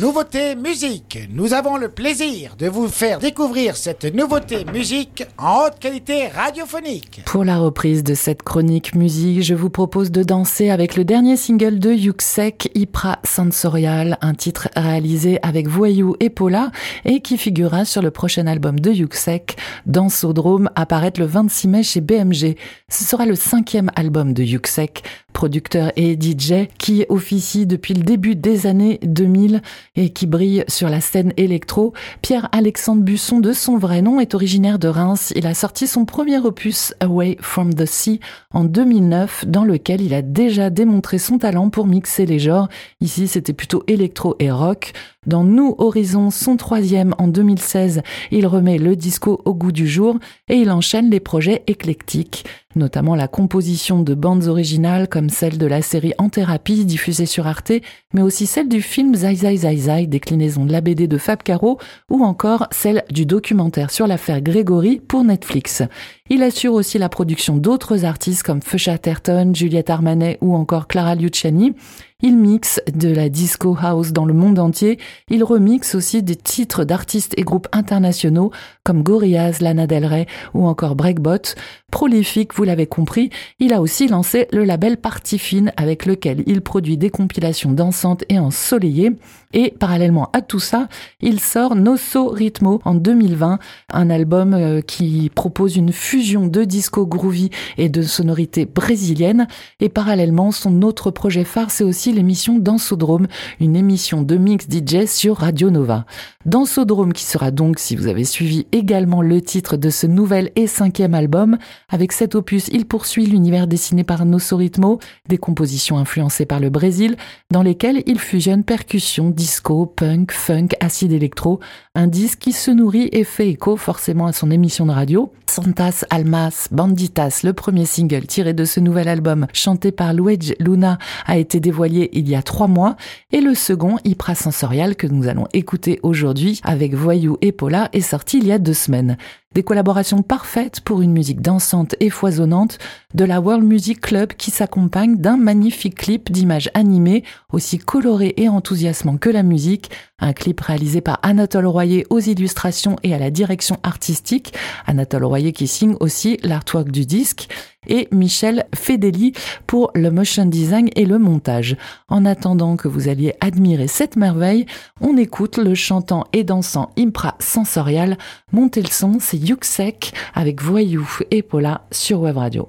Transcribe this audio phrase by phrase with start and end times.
[0.00, 1.18] Nouveauté musique.
[1.28, 7.22] Nous avons le plaisir de vous faire découvrir cette nouveauté musique en haute qualité radiophonique.
[7.26, 11.36] Pour la reprise de cette chronique musique, je vous propose de danser avec le dernier
[11.36, 16.70] single de Yuxek, Ipra Sensorial, un titre réalisé avec Voyou et Paula
[17.04, 19.56] et qui figurera sur le prochain album de Yuxek,
[19.86, 22.54] Dansodrome, apparaître le 26 mai chez BMG.
[22.88, 25.02] Ce sera le cinquième album de Yuxek,
[25.38, 29.62] producteur et DJ qui officie depuis le début des années 2000
[29.94, 31.92] et qui brille sur la scène électro.
[32.22, 35.32] Pierre-Alexandre Busson, de son vrai nom, est originaire de Reims.
[35.36, 38.18] Il a sorti son premier opus Away from the Sea
[38.52, 42.68] en 2009 dans lequel il a déjà démontré son talent pour mixer les genres.
[43.00, 44.92] Ici, c'était plutôt électro et rock.
[45.26, 50.16] Dans Nous Horizons, son troisième en 2016, il remet le disco au goût du jour
[50.48, 52.46] et il enchaîne les projets éclectiques,
[52.76, 57.48] notamment la composition de bandes originales comme celle de la série En thérapie diffusée sur
[57.48, 57.72] Arte,
[58.14, 61.42] mais aussi celle du film Zai Zai Zai Zai, déclinaison de la BD de Fab
[61.42, 65.82] Caro, ou encore celle du documentaire sur l'affaire Grégory pour Netflix.
[66.30, 71.16] Il assure aussi la production d'autres artistes comme Feu Terton, Juliette Armanet ou encore Clara
[71.16, 71.74] Luciani.
[72.20, 74.98] Il mixe de la disco house dans le monde entier.
[75.30, 78.50] Il remixe aussi des titres d'artistes et groupes internationaux
[78.82, 81.54] comme Gorillaz, Lana Del Rey ou encore Breakbot.
[81.92, 86.60] Prolifique, vous l'avez compris, il a aussi lancé le label Party Fine avec lequel il
[86.60, 89.12] produit des compilations dansantes et ensoleillées.
[89.54, 90.88] Et parallèlement à tout ça,
[91.20, 93.58] il sort Nosso Ritmo en 2020,
[93.92, 99.48] un album euh, qui propose une fusion de disco groovy et de sonorités brésiliennes.
[99.80, 103.26] Et parallèlement, son autre projet phare, c'est aussi l'émission Dansodrome,
[103.60, 106.04] une émission de mix DJ sur Radio Nova.
[106.46, 110.66] Dansodrome qui sera donc, si vous avez suivi également le titre de ce nouvel et
[110.66, 116.46] cinquième album, avec cet opus, il poursuit l'univers dessiné par Nosso Ritmo, des compositions influencées
[116.46, 117.16] par le Brésil,
[117.50, 121.60] dans lesquelles il fusionne percussion, disco, punk, funk, acide électro,
[121.94, 125.32] un disque qui se nourrit et fait écho forcément à son émission de radio.
[125.58, 130.98] Santas Almas Banditas, le premier single tiré de ce nouvel album, chanté par Luigi Luna,
[131.26, 132.94] a été dévoilé il y a trois mois,
[133.32, 138.02] et le second, Hypra Sensorial, que nous allons écouter aujourd'hui avec Voyou et Paula, est
[138.02, 139.16] sorti il y a deux semaines.
[139.58, 142.78] Des collaborations parfaites pour une musique dansante et foisonnante
[143.14, 148.48] de la World Music Club qui s'accompagne d'un magnifique clip d'images animées aussi coloré et
[148.48, 149.90] enthousiasmant que la musique.
[150.20, 154.54] Un clip réalisé par Anatole Royer aux illustrations et à la direction artistique.
[154.86, 157.48] Anatole Royer qui signe aussi l'artwork du disque
[157.88, 159.32] et Michel Fedeli
[159.66, 161.76] pour le motion design et le montage.
[162.08, 164.66] En attendant que vous alliez admirer cette merveille,
[165.00, 168.18] on écoute le chantant et dansant Impra Sensorial.
[168.52, 172.68] Montez le son, c'est Yuxek avec Voyou et Paula sur Web Radio.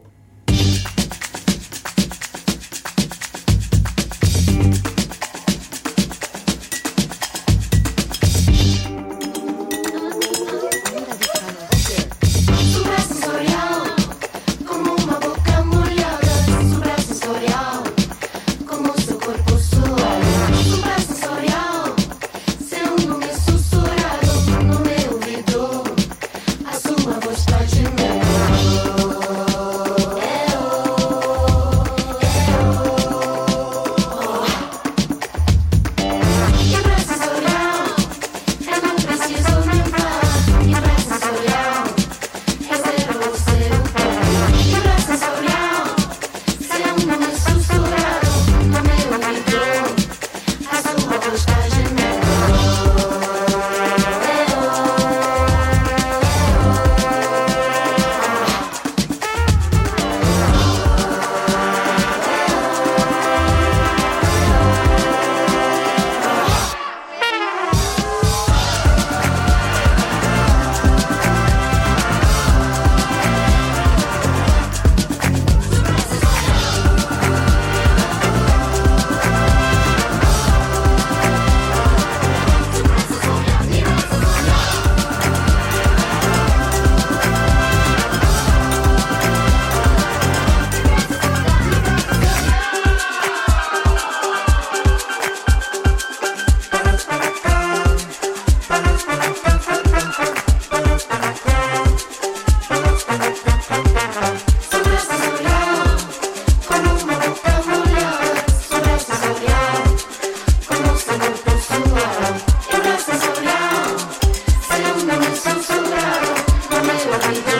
[115.42, 117.52] tão na mesma vida.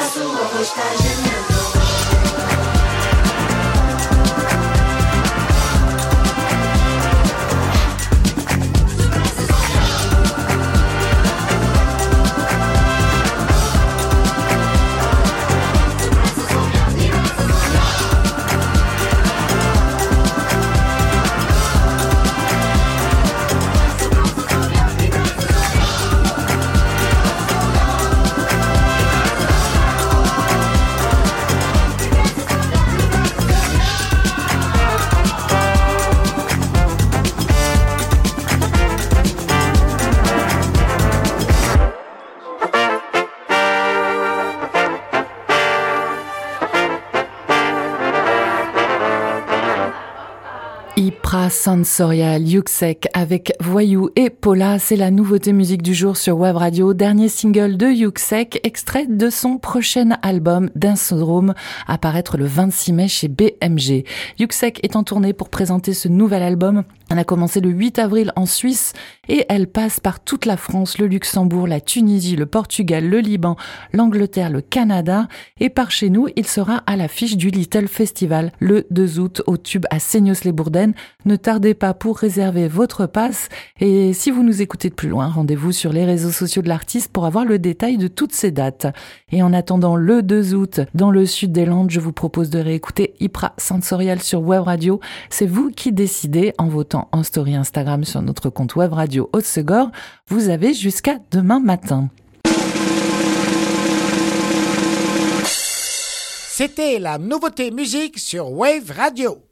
[0.00, 1.55] A sua voz está gemendo.
[51.06, 56.56] Hypra Sensorial, Yuxek avec Voyou et Paula, c'est la nouveauté musique du jour sur Web
[56.56, 61.54] Radio, dernier single de Yuxek, extrait de son prochain album Dance Room,
[61.86, 64.02] apparaître le 26 mai chez BMG.
[64.40, 66.82] Yuxek est en tournée pour présenter ce nouvel album.
[67.08, 68.92] Elle a commencé le 8 avril en Suisse
[69.28, 73.56] et elle passe par toute la France, le Luxembourg, la Tunisie, le Portugal, le Liban,
[73.92, 75.28] l'Angleterre, le Canada
[75.60, 79.56] et par chez nous, il sera à l'affiche du Little Festival le 2 août au
[79.56, 80.94] tube à Seignos-les-Bourdaines.
[81.26, 83.48] Ne tardez pas pour réserver votre passe
[83.78, 87.12] et si vous nous écoutez de plus loin, rendez-vous sur les réseaux sociaux de l'artiste
[87.12, 88.86] pour avoir le détail de toutes ces dates.
[89.30, 92.58] Et en attendant le 2 août, dans le sud des Landes, je vous propose de
[92.58, 95.00] réécouter Hypra Sensorial sur Web Radio.
[95.30, 99.90] C'est vous qui décidez en votant en story Instagram sur notre compte web radio Haute-Segor.
[100.28, 102.08] Vous avez jusqu'à demain matin.
[106.58, 109.42] C'était la nouveauté musique sur Wave Radio.